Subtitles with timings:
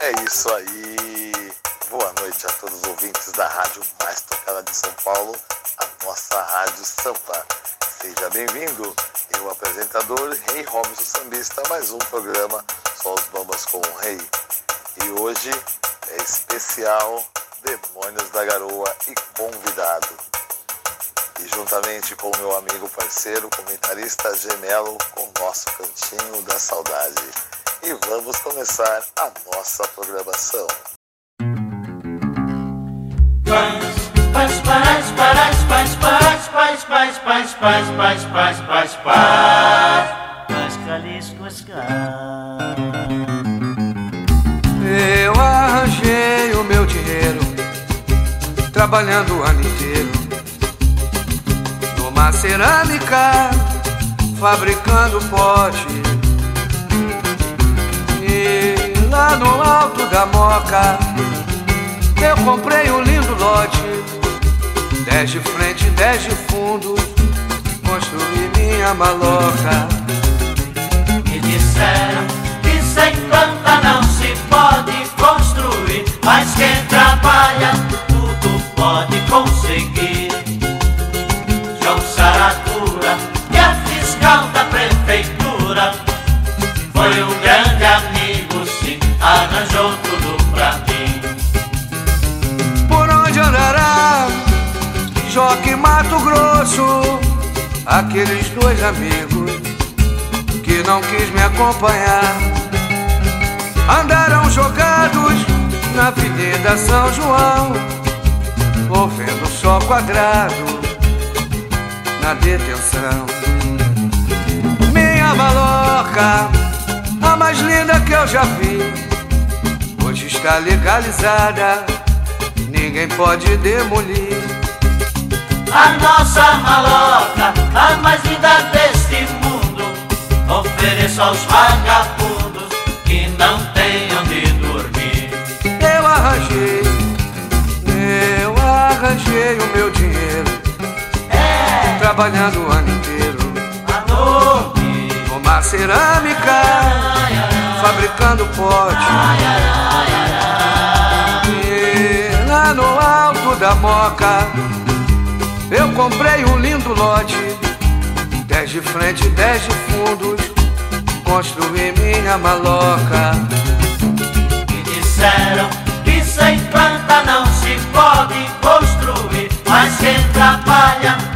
[0.00, 1.52] É isso aí.
[1.90, 5.36] Boa noite a todos os ouvintes da rádio mais tocada de São Paulo,
[5.78, 7.46] a nossa Rádio Sampa.
[8.00, 8.94] Seja bem-vindo.
[9.36, 12.64] Eu, apresentador Rei Robson Sambista, mais um programa
[12.96, 14.20] Só os Bambas com o Rei.
[15.04, 15.50] E hoje
[16.08, 17.24] é especial
[17.62, 20.37] Demônios da Garoa e convidado.
[21.40, 27.22] E juntamente com meu amigo parceiro, comentarista gemelo, com o nosso Cantinho da Saudade.
[27.82, 30.66] E vamos começar a nossa programação.
[33.44, 38.96] Paz, paz, paz, paz, paz, paz, paz, paz, paz, paz, paz, paz,
[45.22, 47.40] Eu arranjei o meu dinheiro
[48.72, 50.17] trabalhando o ano inteiro
[52.18, 53.50] numa cerâmica,
[54.40, 55.86] fabricando pote.
[58.20, 60.98] E lá no alto da moca
[62.20, 63.78] eu comprei um lindo lote,
[65.04, 66.96] dez de frente, dez de fundo,
[67.86, 69.88] construí minha maloca.
[71.24, 72.26] Me disseram
[72.62, 77.70] que sem planta não se pode construir, mas quem trabalha
[78.08, 79.57] tudo pode conseguir.
[97.88, 99.50] Aqueles dois amigos
[100.62, 102.36] Que não quis me acompanhar
[104.00, 105.32] Andaram jogados
[105.96, 107.72] Na Avenida São João
[108.90, 110.54] Ou vendo só quadrado
[112.22, 113.26] Na detenção
[114.92, 116.50] Minha maloca
[117.22, 118.78] A mais linda que eu já vi
[120.04, 121.98] Hoje está legalizada
[122.98, 124.37] ninguém pode demolir.
[125.72, 129.84] A nossa maloca, a mais linda deste mundo,
[130.48, 132.68] ofereço aos vagabundos
[133.04, 135.30] que não têm onde dormir.
[135.80, 136.82] Eu arranjei,
[138.42, 140.50] eu arranjei o meu dinheiro,
[141.30, 143.38] É, trabalhando o ano inteiro,
[143.86, 146.62] a noite, numa cerâmica,
[147.82, 149.06] fabricando pote.
[151.46, 154.46] E lá no alto da moca,
[155.70, 157.36] eu comprei um lindo lote,
[158.46, 160.40] dez de frente, dez de fundos,
[161.24, 163.32] construí minha maloca.
[164.70, 165.68] me disseram
[166.04, 171.27] que sem planta não se pode construir, mas quem trabalha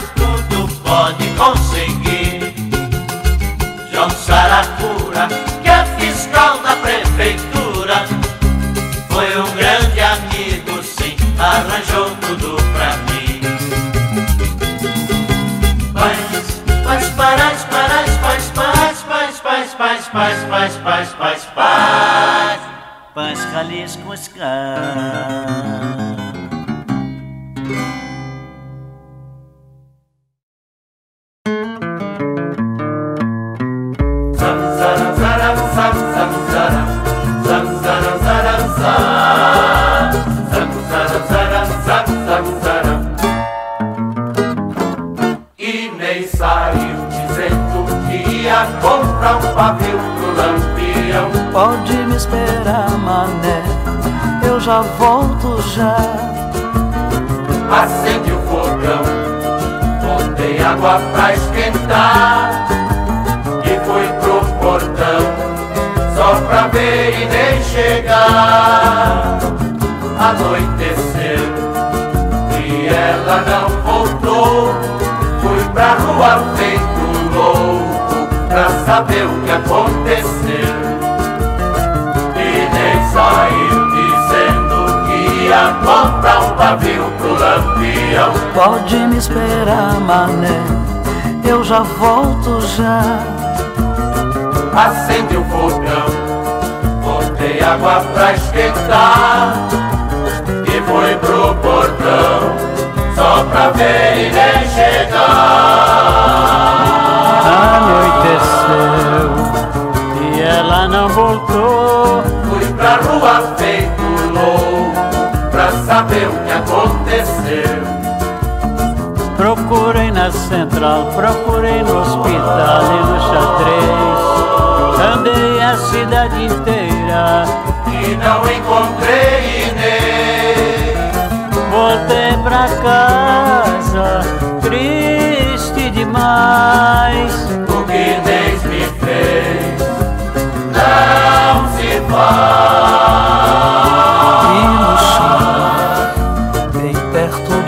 [23.63, 26.22] Jalisco Sky.
[54.99, 55.97] Volto já.
[57.71, 59.03] Acende o fogão,
[60.03, 62.67] botei água pra esquentar.
[63.65, 65.23] E fui pro portão,
[66.15, 69.39] só pra ver e nem chegar.
[70.19, 71.45] Anoiteceu
[72.61, 74.75] e ela não voltou.
[75.41, 77.05] Fui pra rua feito
[77.35, 80.42] louco pra saber o que aconteceu.
[85.83, 88.33] Comprar um pavio pro lampião.
[88.55, 90.61] Pode me esperar, mané,
[91.45, 93.03] eu já volto já.
[94.75, 96.07] Acende o fogão,
[97.03, 99.55] botei água pra esquentar
[100.67, 102.57] e fui pro portão
[103.15, 105.23] só pra ver e nem chegar.
[108.25, 108.83] Anoiteceu
[110.23, 112.23] e ela não voltou.
[112.49, 114.02] Fui pra rua pra
[116.13, 117.81] saber o que aconteceu.
[119.37, 124.21] Procurei na central, procurei no hospital e no xadrez.
[125.15, 127.45] Andei a cidade inteira
[127.89, 130.97] e não encontrei Inês.
[131.71, 134.21] Voltei pra casa,
[134.61, 137.33] triste demais.
[137.69, 139.81] O que Inês me fez
[140.73, 142.73] não se faz.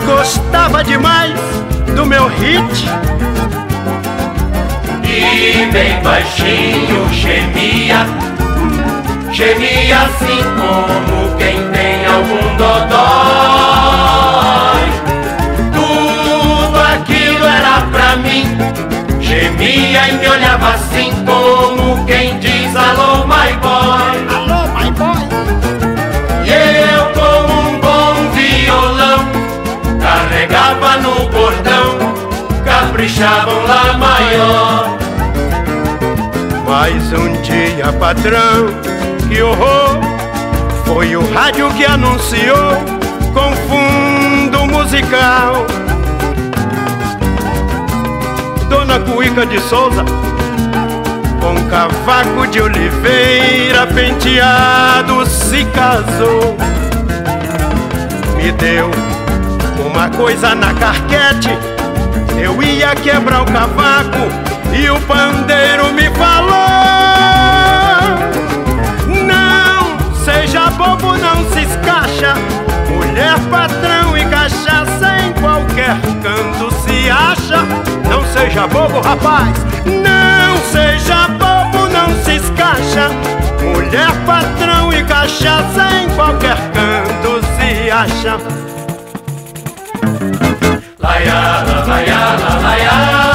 [0.00, 1.38] gostava demais
[1.94, 2.88] do meu hit
[5.04, 8.06] e bem baixinho gemia,
[9.32, 12.98] gemia assim como quem tem algum dodói.
[15.72, 18.56] Tudo aquilo era pra mim,
[19.20, 24.27] gemia e me olhava assim como quem diz alô my boy.
[32.98, 34.98] Caprichava um lá maior.
[36.66, 38.66] Mais um dia, patrão,
[39.28, 40.00] que horror!
[40.84, 42.74] Foi o rádio que anunciou
[43.32, 45.64] com fundo musical.
[48.68, 50.04] Dona Cuíca de Souza,
[51.40, 56.56] com cavaco de oliveira penteado, se casou.
[58.36, 58.90] Me deu
[59.86, 61.50] uma coisa na carquete,
[62.40, 64.28] eu ia quebrar o cavaco
[64.72, 66.54] e o pandeiro me falou:
[69.06, 72.34] Não seja bobo, não se escacha.
[72.90, 77.62] Mulher, patrão e cachaça em qualquer canto se acha.
[78.08, 79.52] Não seja bobo, rapaz,
[79.84, 83.10] não seja bobo, não se escacha.
[83.62, 88.67] Mulher, patrão e cachaça em qualquer canto se acha.
[91.18, 92.88] Laiala, laiala, laiala.
[92.88, 93.27] me leva,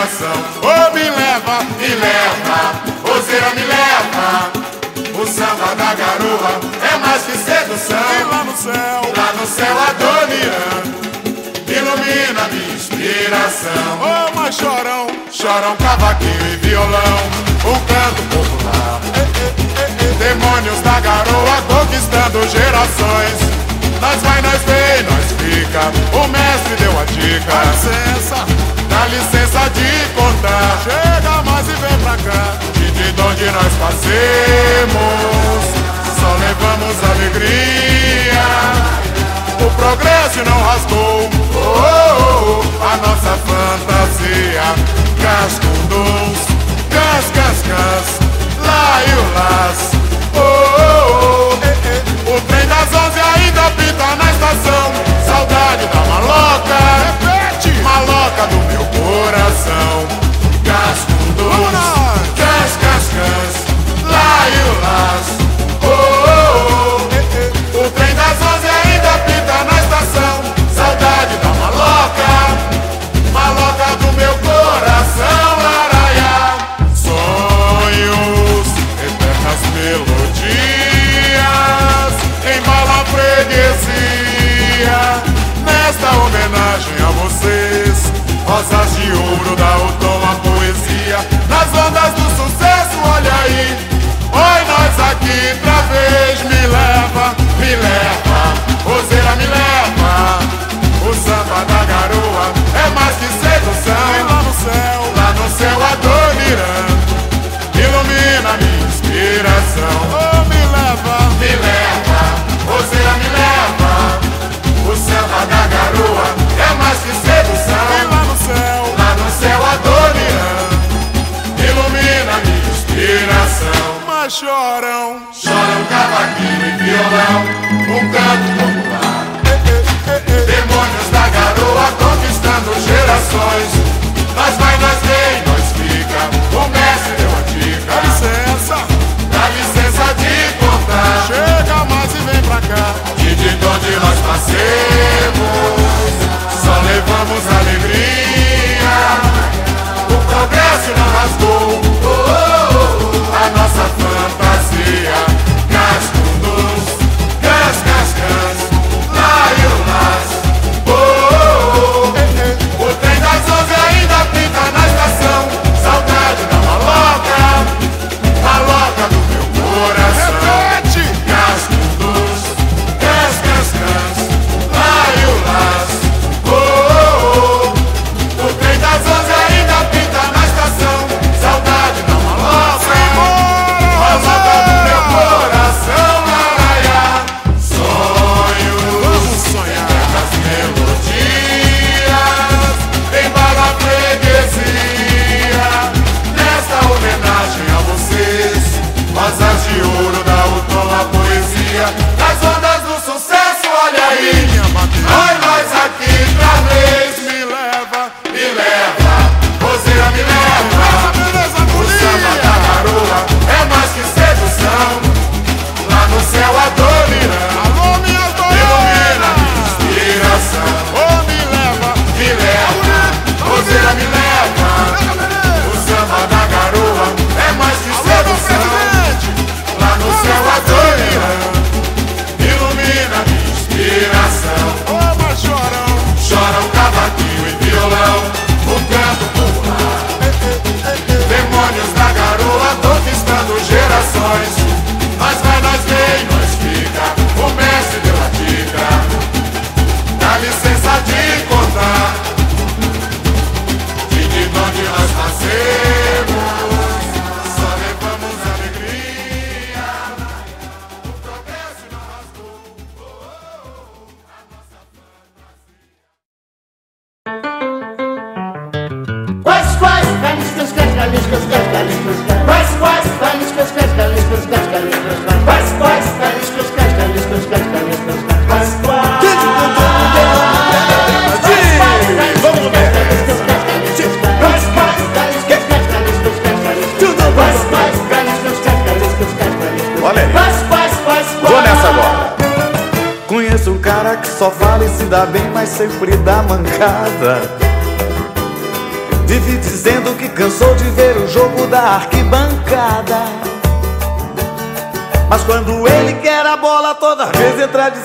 [0.00, 0.32] canção.
[0.62, 2.72] Oh, me leva, me leva,
[3.04, 4.50] roseira me leva.
[5.20, 7.98] O samba da garoa é mais que sedução.
[8.18, 11.00] E lá no céu, lá no céu Adoniran
[11.68, 13.98] ilumina minha inspiração.
[14.00, 17.18] Oh, mas chorão, chorão cavaquinho e violão,
[17.64, 19.00] o canto popular.
[20.18, 23.50] Demônios da garoa conquistando gerações.
[24.00, 25.92] Nós vai, nós vem, nós fica.
[26.16, 27.52] O mestre deu a dica.
[27.52, 28.79] Com licença.
[29.00, 32.58] Dá licença de contar chega mais e vem pra cá.
[32.76, 35.64] E de onde nós passemos,
[36.20, 38.44] só levamos alegria.
[39.58, 44.68] O progresso não rasgou oh, oh, oh, a nossa fantasia.
[45.22, 46.40] Cascundons,
[46.90, 48.06] cas, cas, cas,
[48.66, 49.80] lá e o las.
[50.34, 52.02] Oh, eh, eh.
[52.30, 54.92] O trem das onze ainda pinta na estação.
[55.26, 57.29] Saudade da maloca
[57.90, 60.06] maloca do meu coração.
[60.64, 61.99] Gás com dois.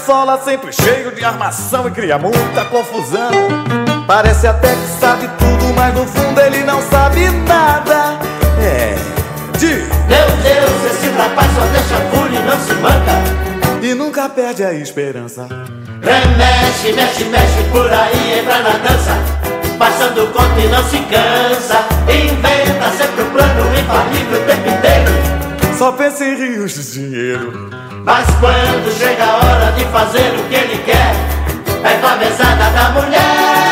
[0.05, 3.31] Sola, sempre cheio de armação e cria muita confusão.
[4.05, 8.19] Parece até que sabe tudo, mas no fundo ele não sabe nada.
[8.61, 8.95] É.
[9.57, 9.67] De...
[9.67, 13.81] Meu Deus, esse rapaz só deixa fúria e não se manca.
[13.81, 15.47] E nunca perde a esperança.
[16.01, 19.17] Remexe, mexe, mexe por aí, entra na dança.
[19.79, 21.83] Passando conta e não se cansa.
[22.07, 25.75] Inventa sempre um plano infalível o tempo inteiro.
[25.75, 27.84] Só pensa em rios de dinheiro.
[28.05, 31.15] Mas quando chega a hora de fazer o que ele quer,
[31.83, 33.64] é com a mesada da mulher.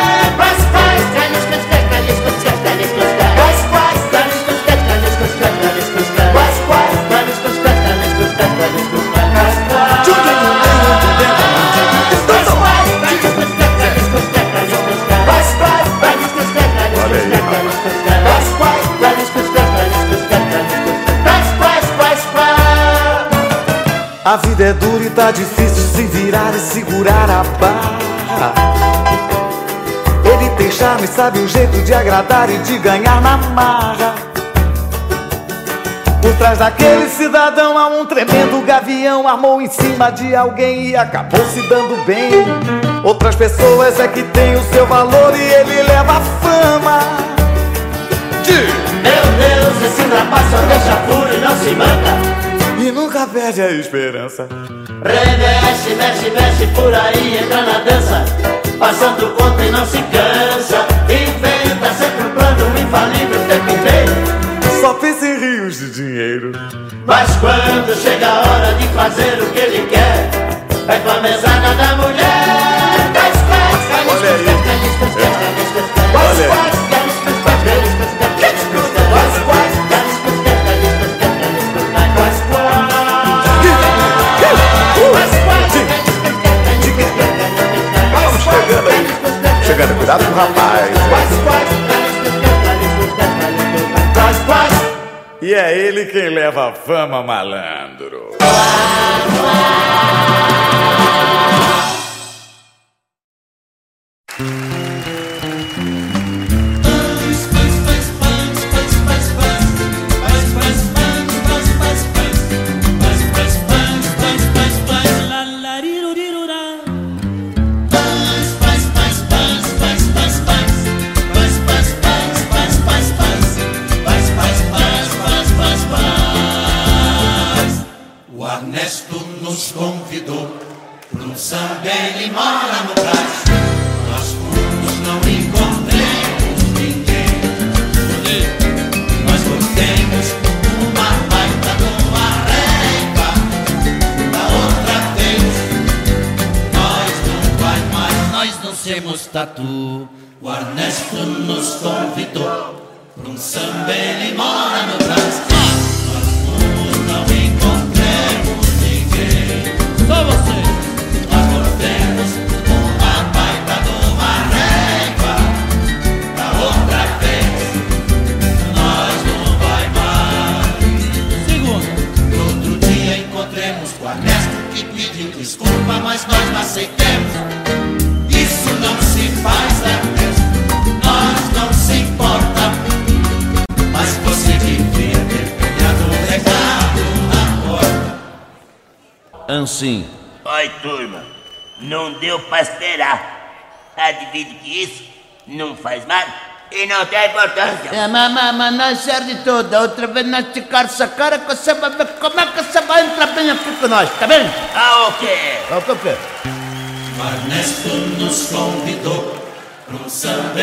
[24.54, 28.54] Vida é dura e tá difícil se virar e segurar a barra.
[30.24, 34.14] Ele tem charme, sabe o jeito de agradar e de ganhar na marra.
[36.22, 41.44] Por trás daquele cidadão há um tremendo gavião Armou em cima de alguém e acabou
[41.44, 42.30] se dando bem
[43.04, 46.98] Outras pessoas é que tem o seu valor e ele leva a fama
[49.02, 52.43] Meu Deus, esse rapaz só deixa furo e não se manda
[53.14, 54.48] nunca perde a esperança.
[55.04, 58.24] Remexe, mexe, mexe por aí, entra na dança.
[58.76, 60.84] Passando conta e não se cansa.
[61.08, 66.50] Inventa sempre um plano infalível o tempo inteiro Só pensa em rios de dinheiro.
[67.06, 70.30] Mas quando chega a hora de fazer o que ele quer
[70.88, 72.34] É com a mesada da mulher.
[74.08, 74.44] Olha aí.
[76.14, 76.83] Olha aí.
[89.74, 90.88] Chegando, cuidado com o rapaz.
[95.42, 98.30] E é ele quem leva a fama, malandro
[149.34, 150.08] tatu.
[150.40, 155.53] O Ernesto nos convidou para um samba, ele mora no Brás.
[189.74, 190.06] Anssim.
[190.44, 191.24] Oi, turma.
[191.80, 193.90] Não deu pra esperar.
[193.96, 195.02] Adivide que isso
[195.48, 196.22] não faz mal
[196.70, 197.90] e não tem importância.
[197.90, 199.80] É, mas, mas, mas não serve toda.
[199.80, 203.04] Outra vez nós ficar essa cara que você vai ver como é que você vai
[203.04, 204.48] entrar bem aqui com nós, tá vendo?
[204.76, 205.58] Ah, o quê?
[205.68, 206.18] É o que eu quero.
[207.18, 209.44] O Ernesto nos convidou
[209.86, 210.60] para um samba,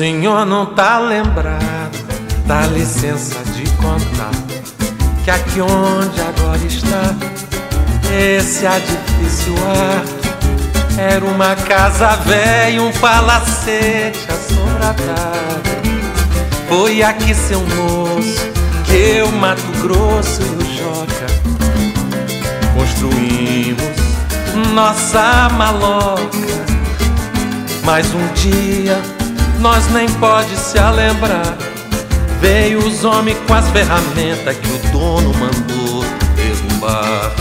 [0.00, 1.94] senhor não tá lembrado,
[2.46, 4.30] dá licença de contar
[5.22, 7.14] que aqui onde agora está
[8.10, 10.02] esse edifício ar
[10.98, 15.68] era uma casa velha, um palacete assombradado.
[16.66, 18.50] Foi aqui, seu moço,
[18.86, 21.26] que eu, Mato Grosso e o Joca
[22.74, 26.38] construímos nossa maloca.
[27.84, 29.19] Mas um dia
[29.60, 31.56] nós nem pode se lembrar.
[32.40, 37.32] Veio os homens com as ferramentas que o dono mandou derrubar.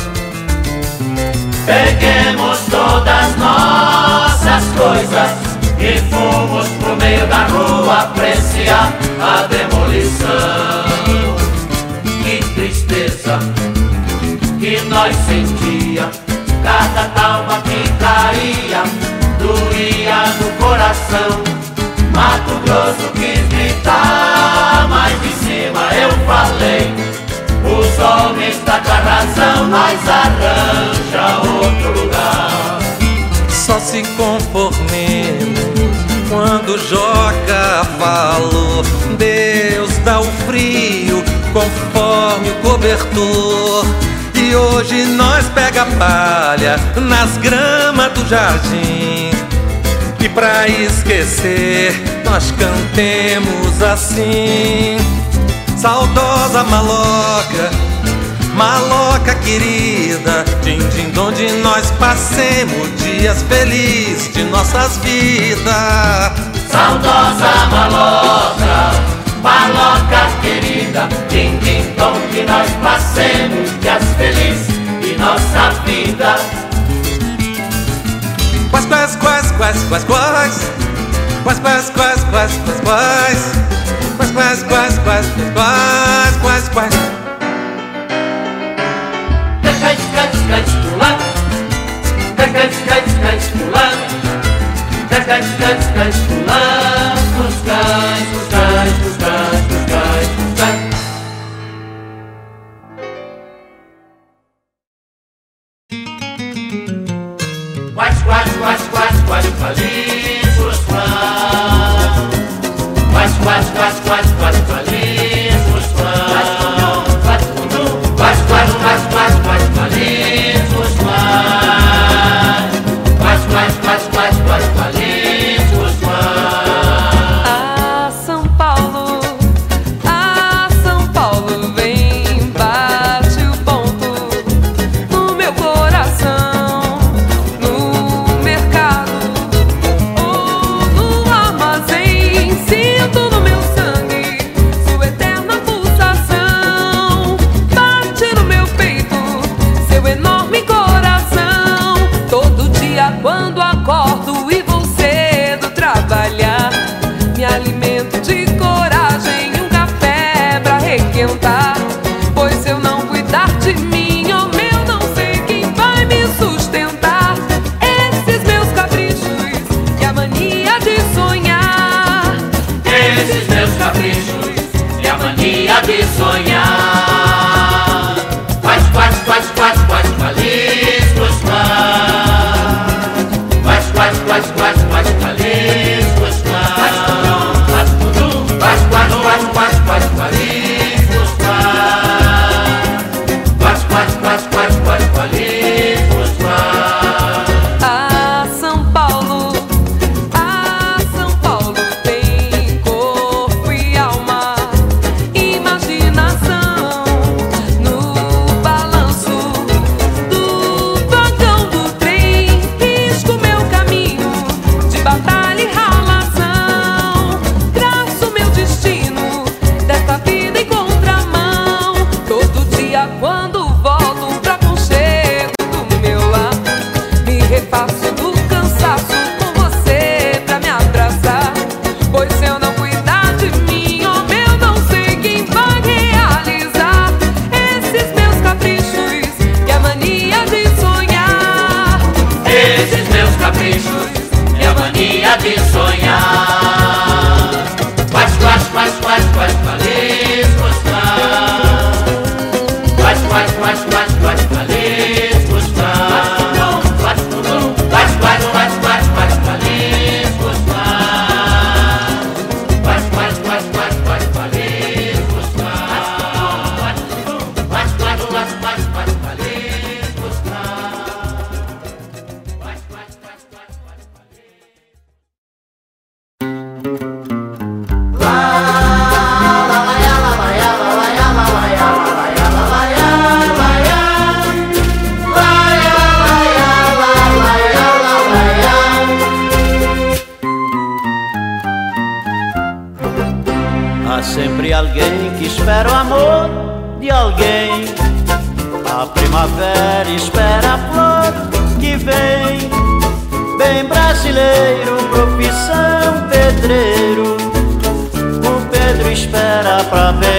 [1.66, 5.32] Peguemos todas nossas coisas
[5.80, 10.28] e fomos pro meio da rua apreciar a demolição.
[12.24, 13.40] Que tristeza
[14.60, 16.10] que nós sentia,
[16.62, 18.84] cada talma que caía
[19.40, 21.49] doía no coração.
[26.02, 26.94] Eu falei.
[27.64, 32.80] Os homens tá com a razão, nós arranja outro lugar.
[33.50, 35.60] Só se conformemos
[36.30, 38.84] quando Joca falou.
[39.18, 43.86] Deus dá o frio conforme o cobertor.
[44.36, 49.32] E hoje nós pega palha nas gramas do jardim.
[50.22, 54.98] E pra esquecer, nós cantemos assim.
[55.80, 57.72] Saudosa maloca,
[58.54, 66.34] maloca querida, din din onde nós passemos dias felizes de nossas vidas.
[66.70, 68.92] Saudosa maloca,
[69.42, 74.68] maloca querida, din din dom que nós passemos dias felizes
[75.00, 76.36] de nossa vida.
[78.70, 80.60] Quais, quais, quais, quais, quais, quais,
[81.46, 83.69] quais, quais, quais, quais, quais, quais
[84.20, 86.98] quase, quase, quase, quase, quase, quase, quase.
[89.64, 91.18] Cai, cai, cai, pular.
[92.36, 93.94] Cai, cai, cai, cai, pular.
[95.10, 97.14] Cai, cai, cai, cai, pular.
[97.40, 100.39] Os cais, os cais, os cais, os cais.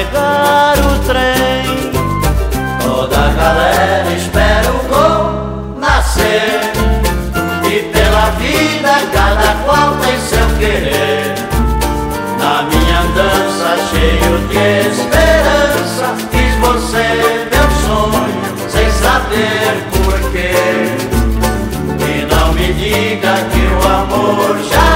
[0.00, 1.92] chegar o trem.
[2.82, 6.72] Toda a galera espera o gol nascer.
[7.66, 11.34] E pela vida cada qual tem seu querer.
[12.38, 17.06] Na minha dança cheio de esperança, fiz você
[17.52, 20.52] meu sonho, sem saber porquê.
[22.08, 24.89] E não me diga que o amor já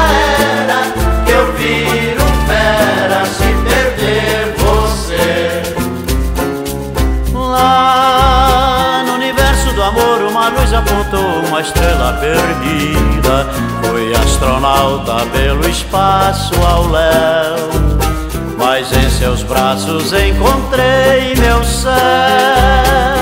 [11.55, 13.47] uma estrela perdida.
[13.85, 17.57] Fui astronauta pelo espaço ao léu,
[18.59, 23.13] mas em seus braços encontrei meu céu.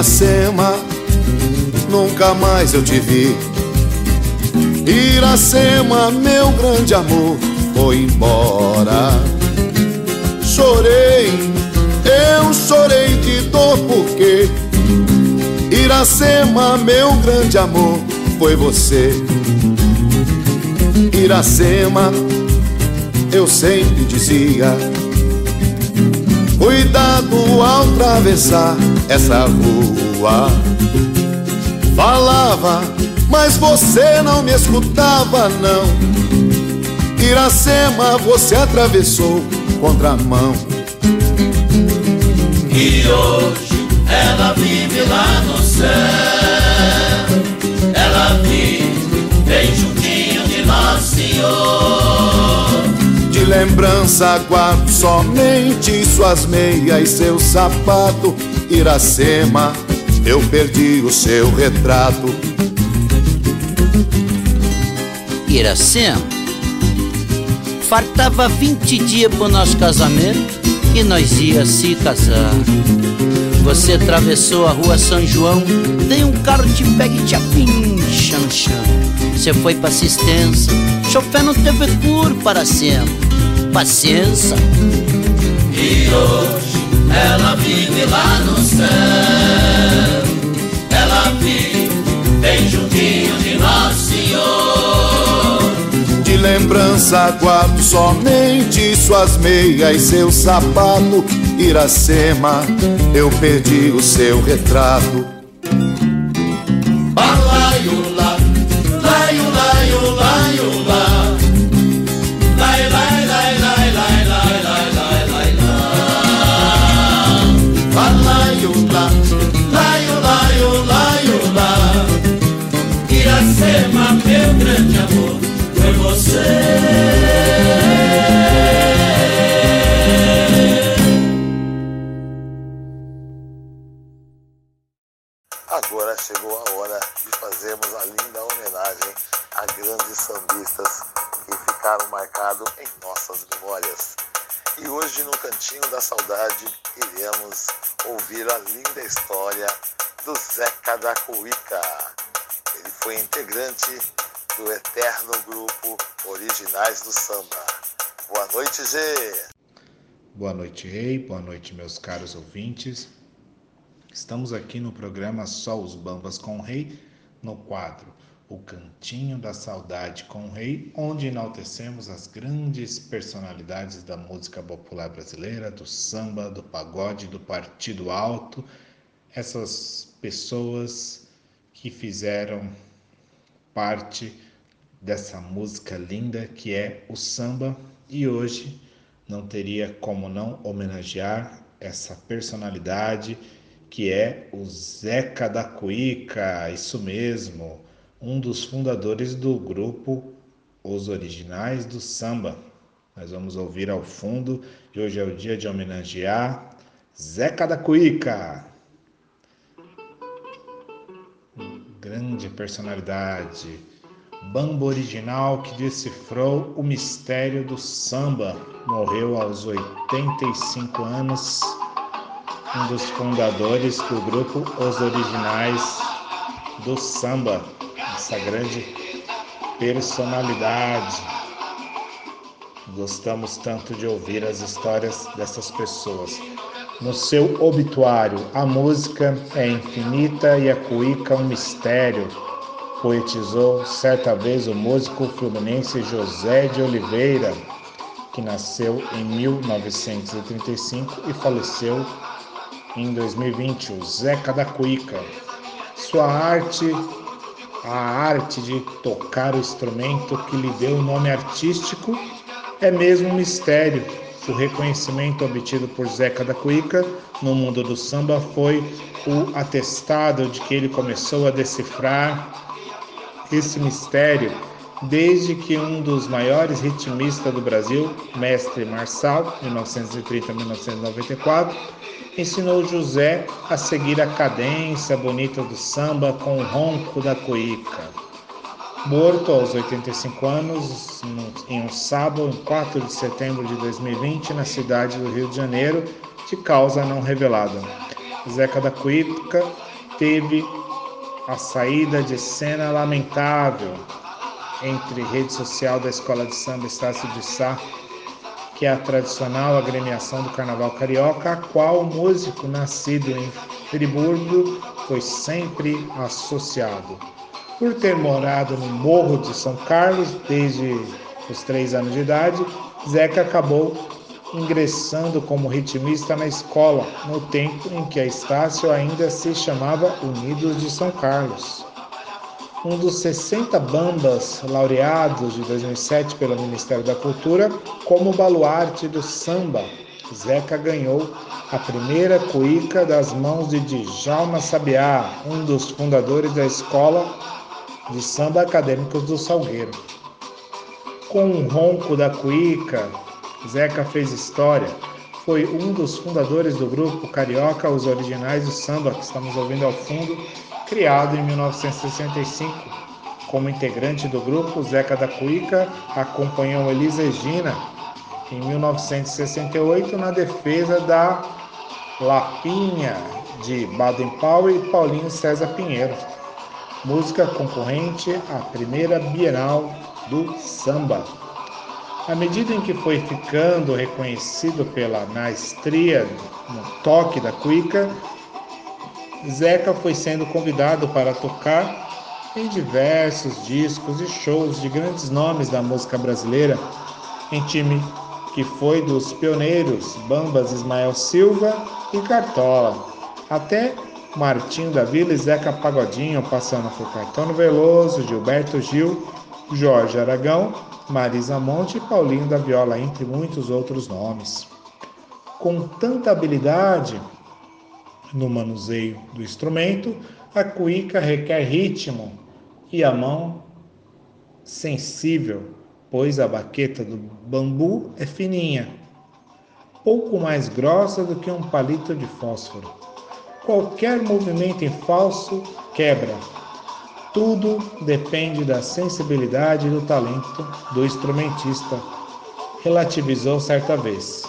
[0.00, 0.76] Iracema,
[1.90, 3.36] nunca mais eu te vi.
[4.86, 7.36] Iracema, meu grande amor,
[7.74, 9.10] foi embora.
[10.42, 11.28] Chorei,
[12.06, 14.48] eu chorei de dor porque
[15.70, 17.98] Iracema, meu grande amor,
[18.38, 19.12] foi você.
[21.12, 22.10] Iracema,
[23.30, 24.74] eu sempre dizia.
[26.58, 28.78] Cuidado ao atravessar
[29.10, 30.48] essa rua.
[31.96, 32.80] Falava,
[33.28, 35.82] mas você não me escutava, não.
[37.20, 39.44] Iracema, você atravessou
[39.80, 40.54] contramão.
[42.70, 45.88] E hoje ela vive lá no céu.
[47.92, 52.70] Ela vive bem juntinho de Nosso Senhor.
[53.32, 58.36] De lembrança guardo somente suas meias e seu sapato.
[58.70, 59.72] Iracema,
[60.24, 62.32] eu perdi o seu retrato.
[65.48, 66.22] Iracema,
[67.88, 70.60] faltava 20 dias pro nosso casamento
[70.94, 72.52] e nós ia se casar.
[73.64, 75.64] Você atravessou a rua São João,
[76.08, 78.84] tem um carro te pega e te apincha no chão.
[79.36, 80.72] Você foi pra assistência,
[81.10, 83.18] chofer não teve cura para sempre.
[83.72, 84.56] Paciência.
[85.72, 86.79] E hoje
[87.14, 88.86] ela vive lá no céu.
[90.90, 91.90] Ela vive
[92.40, 95.60] bem juntinho de Nosso Senhor.
[96.22, 101.24] De lembrança guardo somente suas meias e seu sapato.
[101.58, 102.62] Iracema,
[103.14, 105.39] eu perdi o seu retrato.
[135.68, 139.14] Agora chegou a hora de fazermos a linda homenagem
[139.52, 141.02] a grandes sambistas
[141.44, 144.16] que ficaram marcados em nossas memórias.
[144.78, 147.66] E hoje, no Cantinho da Saudade, iremos
[148.06, 149.66] ouvir a linda história
[150.24, 151.80] do Zeca da Cuíca.
[152.76, 154.00] Ele foi integrante
[154.60, 155.96] do eterno grupo
[156.26, 157.64] Originais do Samba.
[158.28, 158.98] Boa noite, G!
[160.34, 161.18] Boa noite, Rei.
[161.18, 163.08] Boa noite, meus caros ouvintes.
[164.12, 167.02] Estamos aqui no programa Só os Bambas com o Rei,
[167.42, 168.12] no quadro
[168.50, 175.08] O Cantinho da Saudade com o Rei, onde enaltecemos as grandes personalidades da música popular
[175.08, 178.62] brasileira, do samba, do pagode, do partido alto,
[179.34, 181.28] essas pessoas
[181.72, 182.70] que fizeram
[183.72, 184.49] parte
[185.00, 187.76] dessa música linda que é o samba
[188.08, 188.80] e hoje
[189.28, 193.38] não teria como não homenagear essa personalidade
[193.88, 197.80] que é o Zeca da Cuíca, isso mesmo,
[198.20, 200.32] um dos fundadores do grupo
[200.84, 202.56] Os Originais do Samba.
[203.16, 204.62] Nós vamos ouvir ao fundo
[204.94, 206.76] e hoje é o dia de homenagear
[207.20, 208.64] Zeca da Cuíca.
[212.00, 213.89] Grande personalidade.
[214.44, 218.56] Bamba original que decifrou o mistério do samba.
[218.86, 221.60] Morreu aos 85 anos.
[222.74, 226.00] Um dos fundadores do grupo Os Originais
[226.84, 227.62] do Samba.
[227.96, 228.82] Essa grande
[229.78, 231.22] personalidade.
[232.96, 236.40] Gostamos tanto de ouvir as histórias dessas pessoas.
[237.00, 242.28] No seu obituário, a música é infinita e a cuíca um mistério,
[243.02, 247.52] poetizou certa vez o músico fluminense José de Oliveira,
[248.32, 252.04] que nasceu em 1935 e faleceu
[252.96, 255.18] em 2020, o Zeca da Cuíca.
[255.96, 256.90] Sua arte,
[257.84, 262.18] a arte de tocar o instrumento que lhe deu o nome artístico,
[262.80, 264.04] é mesmo um mistério.
[264.48, 267.04] O reconhecimento obtido por Zeca da Cuíca
[267.40, 268.82] no mundo do samba foi
[269.26, 272.69] o atestado de que ele começou a decifrar
[273.52, 274.52] esse mistério
[275.02, 281.74] desde que um dos maiores ritmistas do Brasil, mestre Marçal, 1930-1994,
[282.36, 288.10] ensinou José a seguir a cadência bonita do samba com o ronco da cuíca.
[289.06, 291.22] Morto aos 85 anos,
[291.66, 296.04] em um sábado, em 4 de setembro de 2020, na cidade do Rio de Janeiro,
[296.48, 297.80] de causa não revelada.
[298.50, 299.64] Zeca da Cuíca
[300.18, 300.62] teve
[301.48, 303.94] a saída de cena lamentável
[304.82, 307.78] entre rede social da Escola de Samba Estácio de Sá,
[308.76, 313.50] que é a tradicional agremiação do Carnaval Carioca, a qual o músico nascido em
[313.90, 317.18] Friburgo foi sempre associado.
[317.78, 320.98] Por ter morado no Morro de São Carlos desde
[321.48, 322.64] os três anos de idade,
[323.08, 323.96] Zeca acabou
[324.54, 330.80] ingressando como ritmista na escola, no tempo em que a Estácio ainda se chamava Unidos
[330.80, 331.84] de São Carlos.
[332.84, 337.68] Um dos 60 bambas laureados de 2007 pelo Ministério da Cultura
[338.06, 339.84] como baluarte do samba,
[340.34, 341.34] Zeca ganhou
[341.72, 347.26] a primeira cuíca das mãos de Djalma Sabiá, um dos fundadores da Escola
[348.10, 349.90] de Samba Acadêmicos do Salgueiro.
[351.28, 353.08] Com um ronco da cuíca,
[353.68, 354.88] Zeca fez história.
[355.44, 359.92] Foi um dos fundadores do grupo carioca Os Originais do Samba, que estamos ouvindo ao
[359.92, 360.36] fundo,
[360.86, 362.72] criado em 1965.
[363.48, 367.74] Como integrante do grupo, Zeca da Cuíca acompanhou Elis Regina
[368.52, 371.42] em 1968 na defesa da
[372.20, 373.16] Lapinha
[373.64, 376.14] de Baden Powell e Paulinho César Pinheiro.
[377.04, 379.92] Música concorrente à primeira Bienal
[380.28, 381.24] do Samba.
[382.30, 386.24] À medida em que foi ficando reconhecido pela maestria
[386.68, 388.08] no toque da cuíca,
[389.48, 392.08] Zeca foi sendo convidado para tocar
[392.54, 396.78] em diversos discos e shows de grandes nomes da música brasileira,
[397.50, 398.00] em time
[398.54, 403.08] que foi dos pioneiros Bambas Ismael Silva e Cartola,
[403.50, 403.92] até
[404.36, 409.20] Martinho da Vila e Zeca Pagodinho, passando por Caetano Veloso, Gilberto Gil,
[409.72, 410.74] Jorge Aragão,
[411.08, 414.66] Marisa Monte e Paulinho da Viola, entre muitos outros nomes.
[415.58, 417.20] Com tanta habilidade
[418.32, 420.16] no manuseio do instrumento,
[420.54, 422.32] a cuíca requer ritmo
[422.90, 423.62] e a mão
[424.64, 425.74] sensível,
[426.10, 428.88] pois a baqueta do bambu é fininha,
[430.04, 432.92] pouco mais grossa do que um palito de fósforo.
[433.64, 435.62] Qualquer movimento em falso
[435.94, 436.34] quebra.
[437.32, 441.96] Tudo depende da sensibilidade e do talento do instrumentista,
[442.82, 444.42] relativizou certa vez.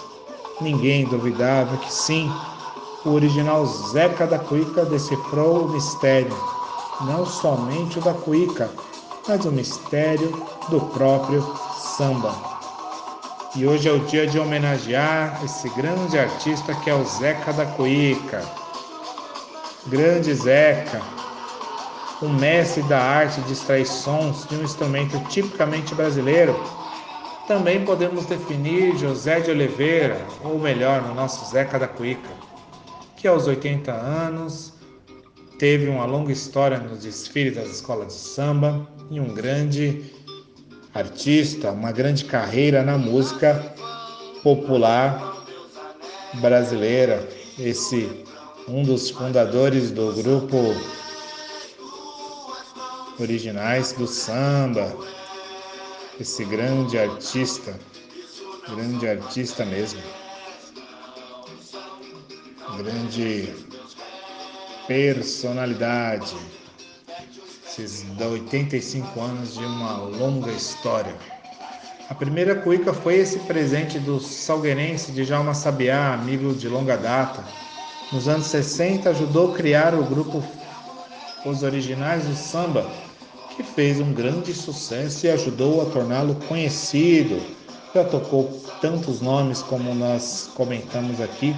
[0.60, 2.28] Ninguém duvidava que sim,
[3.04, 6.36] o original Zeca da Cuíca decifrou o mistério,
[7.02, 8.68] não somente o da cuíca,
[9.28, 10.30] mas o mistério
[10.68, 11.40] do próprio
[11.96, 12.34] samba.
[13.54, 17.66] E hoje é o dia de homenagear esse grande artista que é o Zeca da
[17.66, 18.42] Cuíca.
[19.86, 21.02] Grande Zeca,
[22.22, 26.54] um mestre da arte de extrair sons de um instrumento tipicamente brasileiro.
[27.48, 32.30] Também podemos definir José de Oliveira, ou melhor, no nosso Zeca da Cuíca,
[33.16, 34.72] que aos 80 anos
[35.58, 40.12] teve uma longa história nos desfiles das escolas de samba e um grande
[40.94, 43.74] artista, uma grande carreira na música
[44.42, 45.44] popular
[46.40, 47.28] brasileira.
[47.58, 48.24] Esse
[48.68, 50.56] um dos fundadores do grupo
[53.18, 54.94] originais do samba,
[56.20, 57.78] esse grande artista,
[58.68, 60.00] grande artista mesmo.
[62.76, 63.52] grande
[64.86, 66.34] personalidade.
[67.66, 71.14] Esses 85 anos de uma longa história.
[72.10, 77.42] A primeira cuíca foi esse presente do salgueirense de Jalma Sabiá, amigo de longa data.
[78.12, 80.44] Nos anos 60 ajudou a criar o grupo
[81.44, 82.86] Os Originais do Samba,
[83.56, 87.42] que fez um grande sucesso e ajudou a torná-lo conhecido.
[87.92, 91.54] Já tocou tantos nomes como nós comentamos aqui.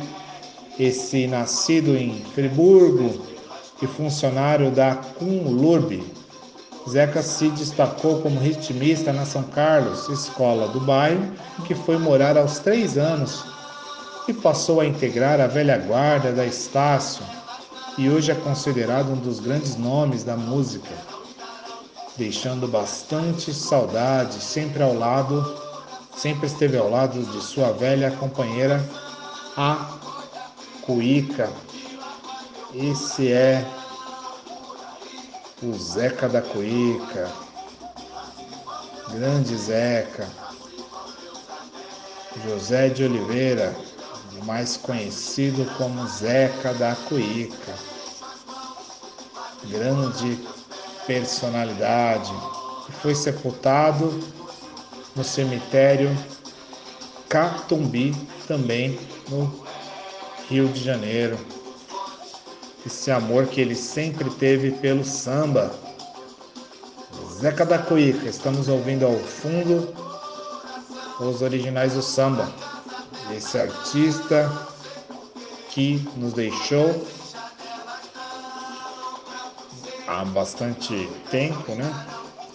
[0.79, 3.27] Esse nascido em Friburgo
[3.83, 6.03] e funcionário da Cumlurb,
[6.89, 11.31] Zeca se destacou como ritmista na São Carlos, escola do bairro,
[11.67, 13.45] que foi morar aos três anos
[14.27, 17.34] e passou a integrar a velha guarda da Estácio
[17.97, 20.91] e hoje é considerado um dos grandes nomes da música,
[22.17, 25.57] deixando bastante saudade, sempre ao lado,
[26.17, 28.85] sempre esteve ao lado de sua velha companheira,
[29.57, 29.99] a
[30.83, 31.51] Cuíca.
[32.75, 33.65] Esse é
[35.63, 37.31] o Zeca da Cuíca,
[39.13, 40.29] grande Zeca,
[42.45, 43.73] José de Oliveira,
[44.43, 47.75] mais conhecido como Zeca da Cuíca,
[49.65, 50.39] grande
[51.07, 52.33] personalidade,
[53.01, 54.21] foi sepultado
[55.15, 56.11] no cemitério
[57.29, 58.15] Catumbi,
[58.47, 59.65] também no
[60.49, 61.39] Rio de Janeiro
[62.87, 65.75] esse amor que ele sempre teve pelo samba.
[67.41, 69.95] Zeca da Cuíca, estamos ouvindo ao fundo
[71.21, 72.53] os originais do samba.
[73.37, 74.69] Esse artista
[75.71, 77.05] que nos deixou
[80.07, 82.07] há bastante tempo, né?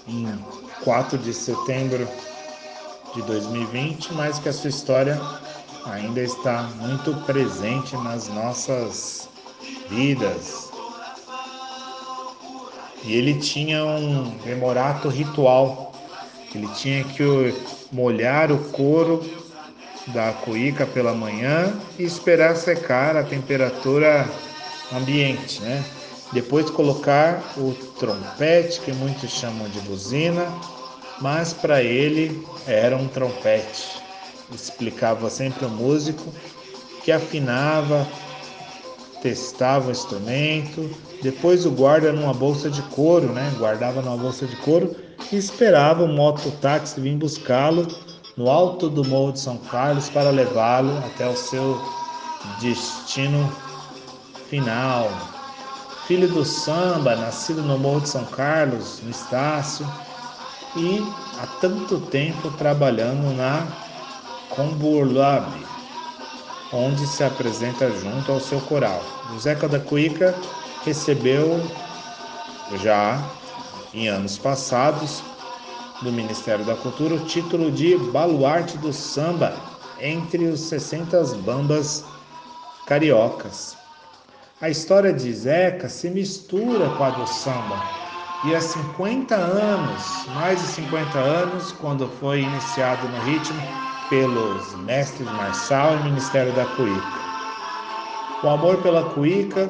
[0.07, 0.39] Em
[0.85, 2.07] 4 de setembro
[3.13, 5.19] de 2020, mas que a sua história
[5.85, 9.27] ainda está muito presente nas nossas
[9.89, 10.69] vidas.
[13.03, 15.91] E ele tinha um memorato ritual.
[16.55, 17.53] Ele tinha que
[17.91, 19.48] molhar o couro
[20.13, 24.27] da cuíca pela manhã e esperar secar a temperatura
[24.93, 25.83] ambiente, né?
[26.31, 30.45] Depois colocar o trompete, que muitos chamam de buzina,
[31.19, 34.01] mas para ele era um trompete.
[34.53, 36.33] Explicava sempre o músico
[37.03, 38.07] que afinava
[39.21, 40.89] testava o instrumento,
[41.21, 43.53] depois o guarda numa bolsa de couro, né?
[43.57, 44.95] Guardava numa bolsa de couro
[45.31, 47.85] e esperava o mototáxi vir buscá-lo
[48.39, 51.77] no alto do Morro de São Carlos para levá-lo até o seu
[52.61, 53.51] destino
[54.49, 55.11] final.
[56.07, 59.85] Filho do samba, nascido no Morro de São Carlos, no Estácio,
[60.77, 61.05] e
[61.37, 63.67] há tanto tempo trabalhando na
[64.51, 65.51] Comburlab,
[66.71, 69.03] onde se apresenta junto ao seu coral.
[69.35, 70.33] O Zeca da Cuíca
[70.85, 71.61] recebeu
[72.81, 73.21] já
[73.93, 75.21] em anos passados
[76.01, 79.53] do Ministério da Cultura o título de Baluarte do Samba
[79.99, 82.05] entre os 60 bambas
[82.85, 83.77] cariocas.
[84.61, 87.81] A história de Zeca se mistura com a do samba.
[88.45, 93.61] E há 50 anos, mais de 50 anos, quando foi iniciado no ritmo,
[94.09, 97.19] pelos mestres Marçal e Ministério da Cuíca.
[98.41, 99.69] O amor pela cuíca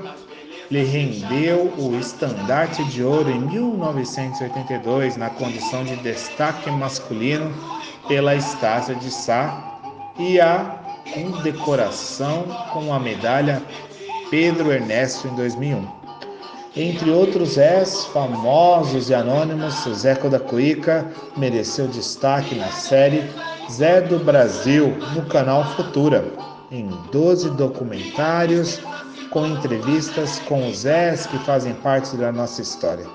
[0.72, 7.52] lhe rendeu o estandarte de ouro em 1982 na condição de destaque masculino
[8.08, 9.80] pela Estácia de Sá
[10.18, 10.80] e a
[11.14, 13.64] condecoração com a medalha
[14.30, 16.00] Pedro Ernesto em 2001.
[16.76, 23.24] Entre outros és famosos e anônimos, Zeco da Cuíca mereceu destaque na série
[23.72, 26.24] Zé do Brasil no canal Futura,
[26.72, 28.80] em 12 documentários
[29.32, 33.06] com entrevistas com os Zés que fazem parte da nossa história.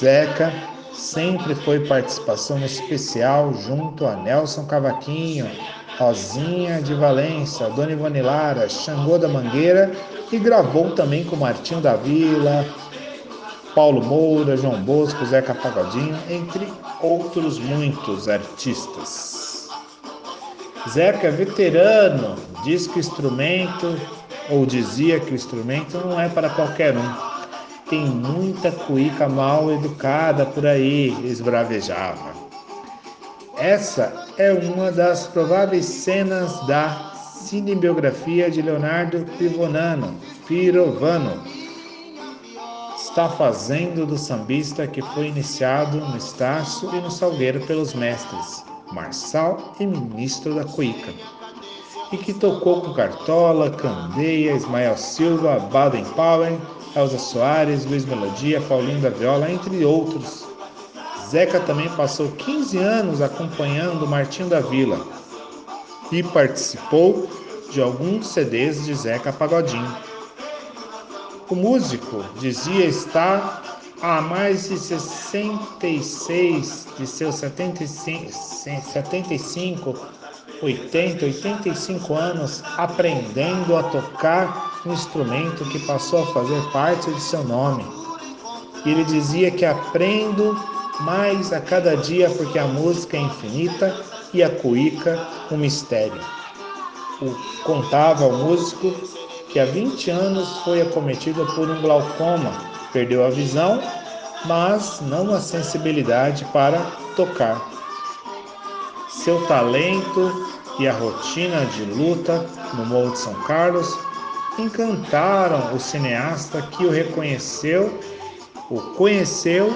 [0.00, 0.52] Zeca
[0.92, 5.50] sempre foi participação especial junto a Nelson Cavaquinho,
[5.98, 9.92] Rosinha de Valença, Dona Ivone Lara, Xangô da Mangueira
[10.32, 12.66] e gravou também com Martinho da Vila,
[13.74, 16.66] Paulo Moura, João Bosco, Zeca Pagodinho, entre
[17.02, 19.68] outros muitos artistas.
[20.88, 23.98] Zeca é veterano, diz que o instrumento,
[24.50, 27.34] ou dizia que o instrumento não é para qualquer um.
[27.88, 32.32] Tem muita cuíca mal educada por aí, esbravejava.
[33.58, 41.42] Essa é uma das prováveis cenas da cinebiografia de Leonardo Pivonano, Pirovano.
[42.96, 48.64] Está fazendo do sambista que foi iniciado no Estácio e no Salgueiro pelos mestres.
[48.92, 51.12] Marçal e ministro da Cuíca.
[52.14, 56.60] E que tocou com Cartola, Candeia, Ismael Silva, Baden Powell,
[56.94, 60.46] Elza Soares, Luiz Melodia, Paulinho da Viola, entre outros.
[61.28, 65.04] Zeca também passou 15 anos acompanhando Martinho da Vila
[66.12, 67.28] e participou
[67.72, 69.96] de alguns CDs de Zeca Pagodinho.
[71.50, 80.23] O músico dizia estar há mais de 66 de seus 75, 75
[80.62, 87.42] 80, 85 anos aprendendo a tocar um instrumento que passou a fazer parte de seu
[87.44, 87.84] nome.
[88.84, 90.58] E ele dizia que aprendo
[91.00, 93.94] mais a cada dia porque a música é infinita
[94.32, 96.20] e a cuíca um mistério.
[97.20, 97.34] O,
[97.64, 98.92] contava o músico
[99.50, 102.52] que há 20 anos foi acometido por um glaucoma,
[102.92, 103.80] perdeu a visão,
[104.44, 106.78] mas não a sensibilidade para
[107.16, 107.73] tocar.
[109.24, 110.46] Seu talento
[110.78, 113.98] e a rotina de luta no Morro de São Carlos
[114.58, 117.98] encantaram o cineasta que o reconheceu,
[118.68, 119.74] o conheceu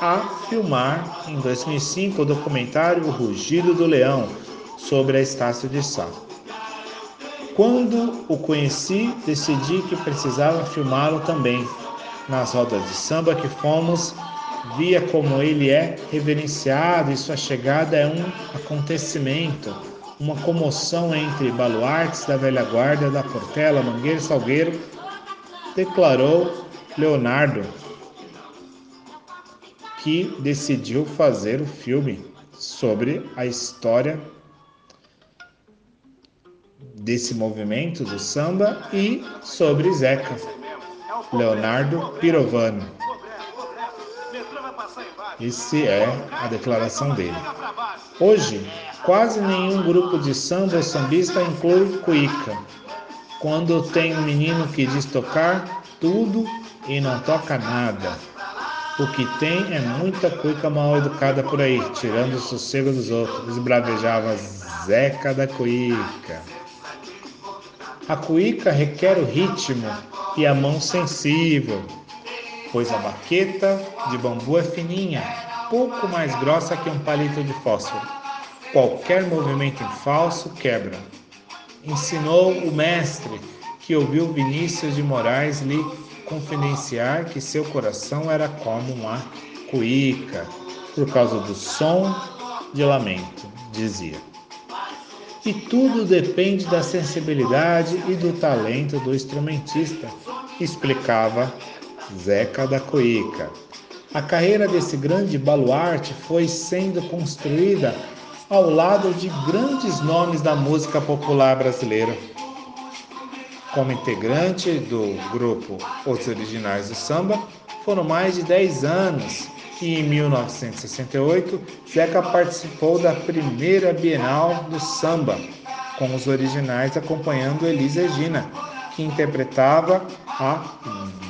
[0.00, 4.28] a filmar em 2005 o documentário O Rugido do Leão
[4.78, 6.06] sobre a Estácio de Sá.
[7.56, 11.66] Quando o conheci, decidi que precisava filmá-lo também.
[12.28, 14.14] Nas rodas de samba que fomos,
[14.76, 18.24] via como ele é reverenciado e sua chegada é um
[18.54, 19.74] acontecimento,
[20.20, 24.80] uma comoção entre baluartes da velha guarda da Portela, Mangueira e Salgueiro,
[25.74, 26.66] declarou
[26.96, 27.62] Leonardo,
[30.02, 34.18] que decidiu fazer o filme sobre a história
[36.94, 40.36] desse movimento do samba e sobre Zeca,
[41.32, 42.95] Leonardo Pirovano.
[45.40, 47.36] Esse é a declaração dele.
[48.18, 48.66] Hoje,
[49.04, 52.56] quase nenhum grupo de samba ou sambista inclui cuíca.
[53.40, 56.44] Quando tem um menino que diz tocar tudo
[56.88, 58.16] e não toca nada.
[58.98, 63.58] O que tem é muita cuica mal educada por aí, tirando o sossego dos outros,
[63.58, 64.34] bravejava
[64.86, 66.40] Zeca da Cuíca.
[68.08, 69.86] A cuíca requer o ritmo
[70.36, 71.84] e a mão sensível,
[72.72, 75.22] pois a baqueta de bambu é fininha,
[75.70, 78.06] pouco mais grossa que um palito de fósforo.
[78.72, 80.98] Qualquer movimento em falso quebra.
[81.84, 83.40] Ensinou o mestre
[83.80, 85.82] que ouviu Vinícius de Moraes lhe
[86.26, 89.24] confidenciar que seu coração era como uma
[89.70, 90.46] cuíca,
[90.94, 92.14] por causa do som
[92.74, 94.16] de lamento, dizia.
[95.44, 100.08] E tudo depende da sensibilidade e do talento do instrumentista,
[100.60, 101.54] explicava
[102.18, 103.50] Zeca da Cuíca.
[104.14, 107.94] A carreira desse grande baluarte foi sendo construída
[108.48, 112.16] ao lado de grandes nomes da música popular brasileira.
[113.74, 117.38] Como integrante do grupo Os Originais do Samba,
[117.84, 119.48] foram mais de 10 anos
[119.82, 121.60] e em 1968
[121.92, 125.38] Zeca participou da primeira Bienal do Samba,
[125.98, 128.50] com os originais acompanhando Elis Regina,
[128.96, 130.64] que interpretava a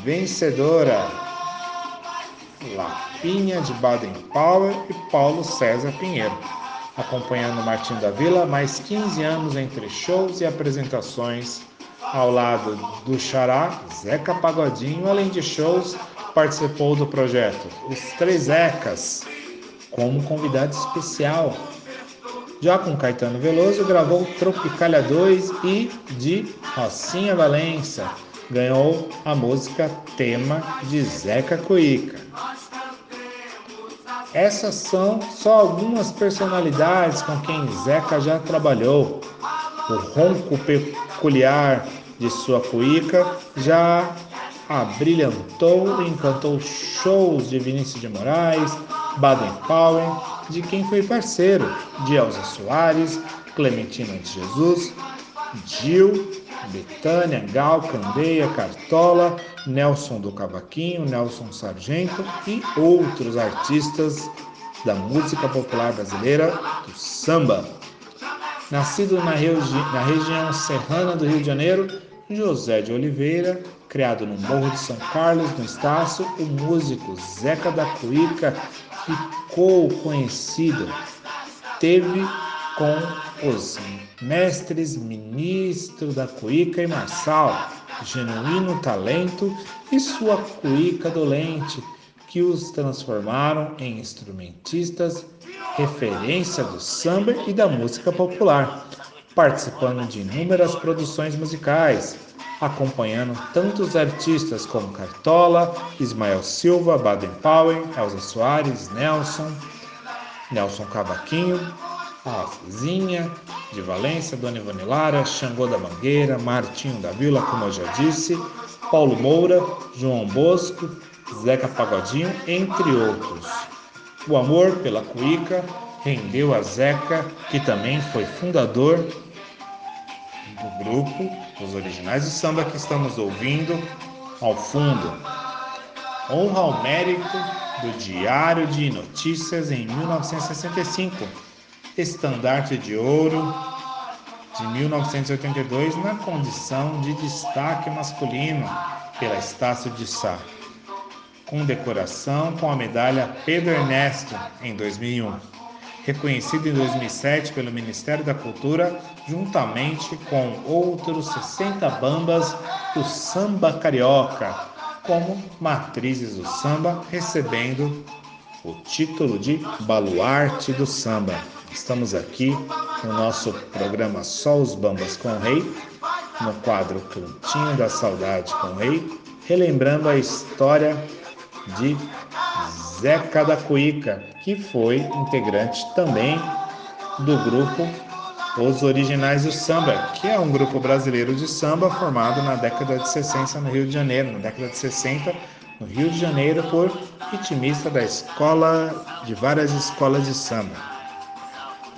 [0.04, 1.10] vencedora
[2.74, 6.36] Lapinha de Baden Powell e Paulo César Pinheiro,
[6.96, 11.60] acompanhando Martim da Vila mais 15 anos entre shows e apresentações
[12.00, 15.96] ao lado do Xará, Zeca Pagodinho, além de shows,
[16.34, 19.24] participou do projeto Os Três Zecas,
[19.90, 21.54] como convidado especial.
[22.60, 28.10] Já com Caetano Veloso, gravou Tropicália 2 e de Rocinha Valença.
[28.50, 32.18] Ganhou a música tema de Zeca Cuíca.
[34.32, 39.20] Essas são só algumas personalidades com quem Zeca já trabalhou.
[39.88, 41.86] O ronco peculiar
[42.18, 43.26] de sua cuíca
[43.56, 44.10] já
[44.68, 48.76] abrilhantou e encantou shows de Vinícius de Moraes,
[49.18, 51.64] Baden Powell, de quem foi parceiro,
[52.06, 53.20] de Elza Soares,
[53.54, 54.92] Clementina de Jesus,
[55.66, 56.30] Gil,
[56.72, 59.36] Betânia, Gal, Candeia, Cartola,
[59.66, 64.28] Nelson do Cavaquinho, Nelson Sargento e outros artistas
[64.84, 67.64] da música popular brasileira do samba.
[68.70, 71.88] Nascido na, regi na região serrana do Rio de Janeiro,
[72.28, 77.86] José de Oliveira, criado no Morro de São Carlos, no Estácio, o músico Zeca da
[77.86, 78.54] Cuíca
[79.06, 80.88] ficou conhecido.
[81.78, 82.20] Teve
[82.76, 83.78] com os
[84.20, 87.70] mestres Ministro da Cuíca e Marçal,
[88.04, 89.56] genuíno talento
[89.92, 91.82] e sua cuíca dolente,
[92.28, 95.24] que os transformaram em instrumentistas,
[95.76, 98.88] referência do samba e da música popular.
[99.34, 102.16] participando de inúmeras produções musicais,
[102.60, 109.52] acompanhando tantos artistas como Cartola, Ismael Silva, Baden Powell, Elza Soares, Nelson,
[110.50, 111.60] Nelson Cavaquinho,
[112.24, 113.30] a Zinha
[113.72, 118.36] de Valência, Dona Ivone Lara, Xangô da Mangueira, Martinho da Vila, como eu já disse,
[118.90, 119.60] Paulo Moura,
[119.96, 120.88] João Bosco,
[121.42, 123.46] Zeca Pagodinho, entre outros.
[124.28, 125.64] O amor pela cuíca
[126.02, 131.30] rendeu a Zeca, que também foi fundador do grupo,
[131.60, 132.24] os originais.
[132.24, 133.76] Do samba que estamos ouvindo
[134.40, 135.12] ao fundo.
[136.30, 137.38] Honra ao mérito
[137.82, 141.16] do Diário de Notícias em 1965,
[141.96, 143.54] estandarte de ouro
[144.58, 148.68] de 1982 na condição de destaque masculino
[149.20, 150.38] pela Estácio de Sá,
[151.46, 155.55] com decoração com a medalha Pedro Ernesto em 2001,
[156.06, 158.96] reconhecido em 2007 pelo Ministério da Cultura,
[159.28, 162.56] juntamente com outros 60 bambas
[162.94, 164.54] do samba carioca,
[165.02, 168.04] como matrizes do samba, recebendo
[168.64, 171.34] o título de Baluarte do Samba.
[171.72, 172.50] Estamos aqui
[173.02, 175.74] no nosso programa Só os Bambas com o Rei,
[176.40, 180.96] no quadro Cantinho da Saudade com o Rei, relembrando a história
[181.78, 181.96] de
[183.00, 183.56] Zeca da
[184.42, 186.40] que foi integrante também
[187.20, 187.86] do grupo
[188.58, 193.08] Os Originais do Samba, que é um grupo brasileiro de samba formado na década de
[193.08, 195.34] 60 no Rio de Janeiro, na década de 60
[195.78, 196.90] no Rio de Janeiro por
[197.30, 200.76] ritmista da escola de várias escolas de samba.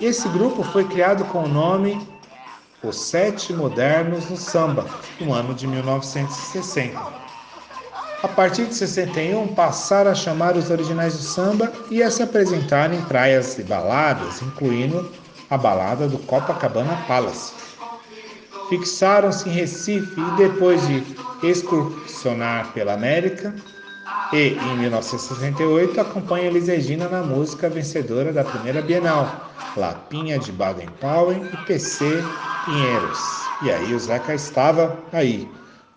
[0.01, 2.05] Esse grupo foi criado com o nome
[2.83, 4.85] Os Sete Modernos no Samba,
[5.19, 7.28] no ano de 1960.
[8.21, 12.93] A partir de 61, passaram a chamar os originais do samba e a se apresentar
[12.93, 15.09] em praias e baladas, incluindo
[15.49, 17.53] a balada do Copacabana Palace.
[18.67, 21.03] Fixaram-se em Recife e, depois de
[21.41, 23.55] excursionar pela América,
[24.33, 31.45] e, em 1968, acompanha Elis Regina na música vencedora da primeira Bienal, Lapinha de Baden-Powell
[31.45, 32.21] e PC
[32.65, 33.19] Pinheiros.
[33.63, 35.49] E aí o Zeca estava aí.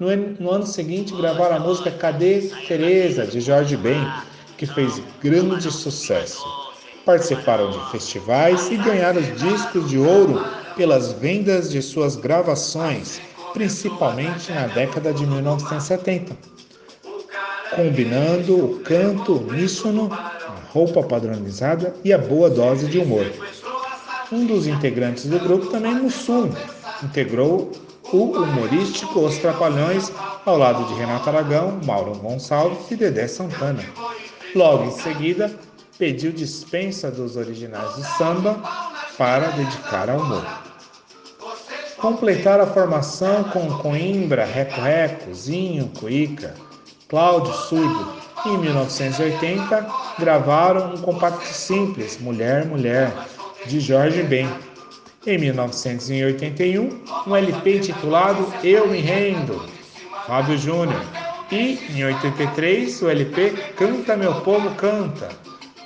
[0.03, 4.05] No, no ano seguinte gravaram a música Cadê Teresa, de Jorge Ben,
[4.59, 6.45] que fez grande sucesso.
[7.05, 10.45] Participaram de festivais e ganharam discos de ouro
[10.77, 13.21] pelas vendas de suas gravações,
[13.53, 16.37] principalmente na década de 1970
[17.77, 20.33] combinando o canto uníssono, a
[20.73, 23.25] roupa padronizada e a boa dose de humor.
[24.31, 26.51] Um dos integrantes do grupo também, Mussum,
[27.03, 27.73] integrou
[28.13, 30.13] o humorístico Os Trapalhões
[30.45, 33.83] ao lado de Renato Aragão, Mauro Gonçalves e Dedé Santana.
[34.55, 35.51] Logo em seguida,
[35.99, 38.61] pediu dispensa dos originais do samba
[39.17, 40.45] para dedicar ao humor.
[41.97, 46.55] Completaram a formação com Coimbra, Reco Reco, Zinho, Cuíca,
[47.09, 48.21] Cláudio Surdo.
[48.45, 49.87] Em 1980,
[50.19, 53.13] gravaram um compacto simples, Mulher, Mulher,
[53.67, 54.49] de Jorge Ben.
[55.25, 59.65] Em 1981, um LP intitulado Eu Me Rendo,
[60.27, 61.01] Fábio Júnior.
[61.53, 65.29] E, em 83, o LP Canta Meu Povo Canta.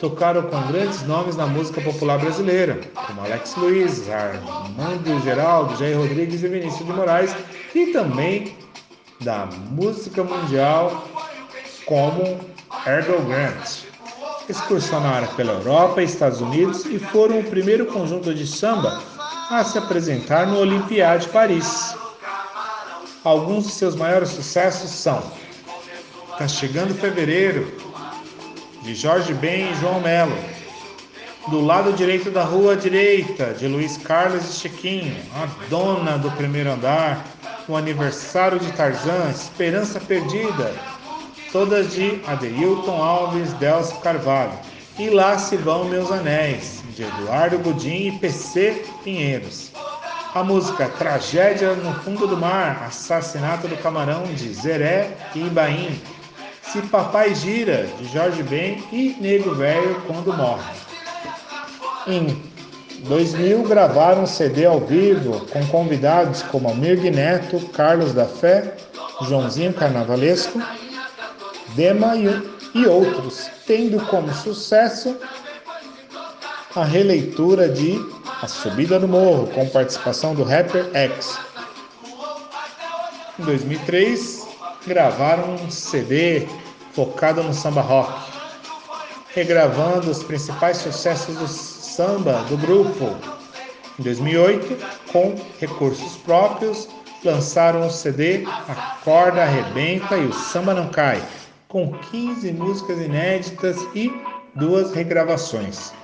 [0.01, 6.43] Tocaram com grandes nomes na música popular brasileira, como Alex Luiz, Armando Geraldo, Jair Rodrigues
[6.43, 7.37] e Vinícius de Moraes,
[7.75, 8.57] e também
[9.21, 11.07] da música mundial
[11.85, 12.41] como
[12.87, 13.85] Errol Grant.
[14.49, 19.16] Excursionaram pela Europa e Estados Unidos e foram o primeiro conjunto de samba
[19.51, 21.95] a se apresentar no Olympiade de Paris.
[23.23, 25.23] Alguns de seus maiores sucessos são
[26.37, 27.73] Tá Chegando Fevereiro,
[28.83, 30.37] de Jorge Ben e João Melo,
[31.49, 36.73] Do Lado Direito da Rua Direita, de Luiz Carlos e Chiquinho, A Dona do Primeiro
[36.73, 37.25] Andar,
[37.69, 40.75] O Aniversário de Tarzan, Esperança Perdida,
[41.53, 44.53] todas de Adeilton Alves Delcio Carvalho.
[44.99, 49.71] E lá se vão meus anéis, de Eduardo Gudim e PC Pinheiros.
[50.35, 56.01] A música Tragédia no Fundo do Mar, Assassinato do Camarão, de Zeré e Ibaim.
[56.63, 60.75] Se Papai Gira, de Jorge Ben e Nego Velho Quando Morre.
[62.07, 62.43] Em
[63.01, 68.75] 2000 gravaram um CD ao vivo com convidados como Almir Neto, Carlos da Fé,
[69.21, 70.63] Joãozinho Carnavalesco
[71.75, 75.17] Dema e outros, tendo como sucesso
[76.77, 77.99] a releitura de
[78.43, 81.39] A Subida do Morro, com participação do rapper X.
[83.39, 84.47] Em 2003,
[84.87, 86.47] gravaram um CD
[86.93, 88.31] focado no samba rock,
[89.35, 93.17] regravando os principais sucessos do samba do grupo,
[93.99, 94.77] Em 2008,
[95.11, 96.87] com recursos próprios,
[97.25, 101.23] lançaram o CD A Corda Arrebenta e o Samba Não Cai,
[101.69, 104.13] com 15 músicas inéditas e
[104.55, 105.95] duas regravações.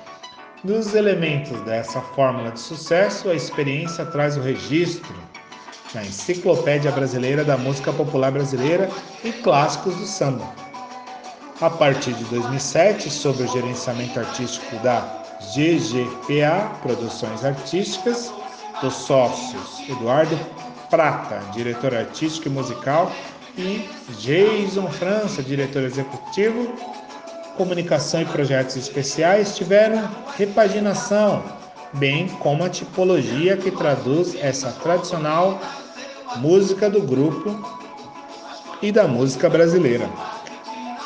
[0.65, 5.13] Dos elementos dessa fórmula de sucesso, a experiência traz o registro
[5.93, 8.89] na Enciclopédia Brasileira da Música Popular Brasileira
[9.25, 10.49] e Clássicos do Samba.
[11.61, 15.01] A partir de 2007, sob o gerenciamento artístico da
[15.53, 18.33] GGPA Produções Artísticas,
[18.81, 20.39] dos sócios Eduardo
[20.89, 23.11] Prata, diretor artístico e musical,
[23.59, 23.89] e
[24.21, 26.73] Jason França, diretor executivo,
[27.57, 31.42] comunicação e projetos especiais, tiveram repaginação,
[31.94, 35.61] bem como a tipologia que traduz essa tradicional
[36.36, 37.61] música do grupo
[38.80, 40.09] e da música brasileira.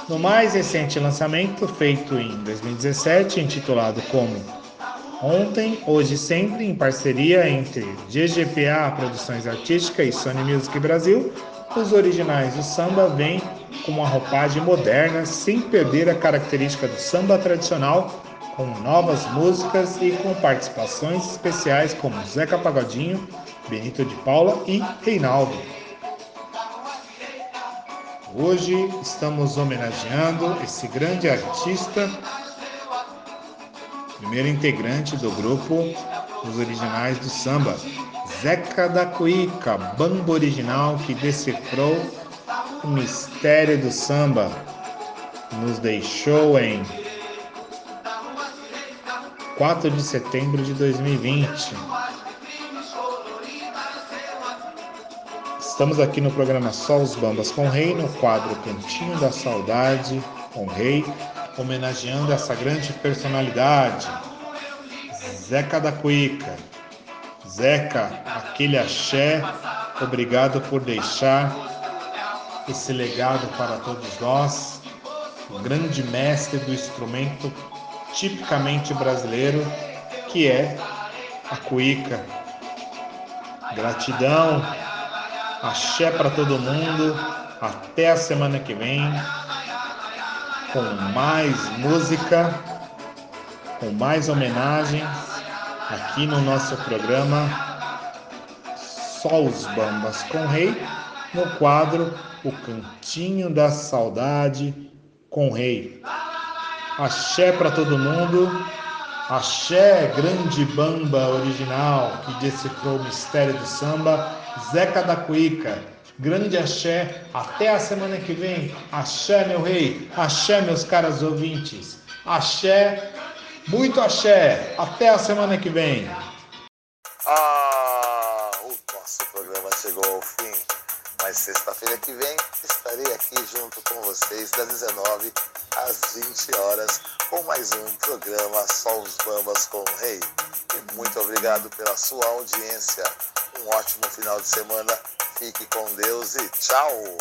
[0.08, 4.36] No mais recente lançamento, feito em 2017, intitulado como
[5.22, 11.32] Ontem, Hoje Sempre, em parceria entre GGPA Produções Artísticas e Sony Music Brasil,
[11.80, 13.40] os originais do samba vêm
[13.84, 18.22] com uma roupagem moderna, sem perder a característica do samba tradicional,
[18.56, 23.28] com novas músicas e com participações especiais como Zeca Pagodinho,
[23.68, 25.56] Benito de Paula e Reinaldo.
[28.34, 32.10] Hoje estamos homenageando esse grande artista,
[34.18, 35.84] primeiro integrante do grupo
[36.44, 37.76] Os Originais do Samba,
[38.42, 41.96] Zeca da Cuíca, banda original que decifrou
[42.84, 44.50] o mistério do samba.
[45.62, 46.84] Nos deixou em
[49.56, 51.74] 4 de setembro de 2020.
[55.58, 60.22] Estamos aqui no programa Só os Bambas com o Rei, no quadro Cantinho da Saudade
[60.52, 61.04] com o Rei,
[61.56, 64.08] homenageando essa grande personalidade,
[65.48, 66.54] Zeca da Cuíca.
[67.48, 69.42] Zeca, aquele axé,
[70.00, 71.54] obrigado por deixar
[72.68, 74.80] esse legado para todos nós,
[75.50, 77.52] o grande mestre do instrumento
[78.14, 79.64] tipicamente brasileiro,
[80.28, 80.76] que é
[81.50, 82.24] a cuíca.
[83.74, 84.62] Gratidão
[85.62, 87.16] Axé para todo mundo.
[87.60, 89.02] Até a semana que vem
[90.72, 90.82] com
[91.12, 92.54] mais música,
[93.80, 95.35] com mais homenagens
[95.88, 97.48] aqui no nosso programa
[98.76, 100.74] Só os Bambas com Rei,
[101.32, 102.12] no quadro
[102.44, 104.74] O Cantinho da Saudade
[105.30, 106.02] com Rei.
[106.98, 108.50] Axé para todo mundo.
[109.28, 114.32] Axé, grande bamba original que decifrou o mistério do samba
[114.72, 115.78] Zeca da Cuíca.
[116.18, 117.22] Grande axé.
[117.34, 118.74] Até a semana que vem.
[118.90, 120.08] Axé, meu rei.
[120.16, 122.00] Axé, meus caros ouvintes.
[122.24, 123.12] Axé.
[123.68, 124.76] Muito axé.
[124.78, 126.08] Até a semana que vem.
[127.26, 130.52] Ah, o nosso programa chegou ao fim.
[131.20, 135.32] Mas sexta-feira que vem estarei aqui junto com vocês das 19
[135.76, 140.20] às 20 horas com mais um programa Só os Bambas com o Rei.
[140.76, 143.02] E muito obrigado pela sua audiência.
[143.60, 144.96] Um ótimo final de semana.
[145.38, 147.18] Fique com Deus e tchau!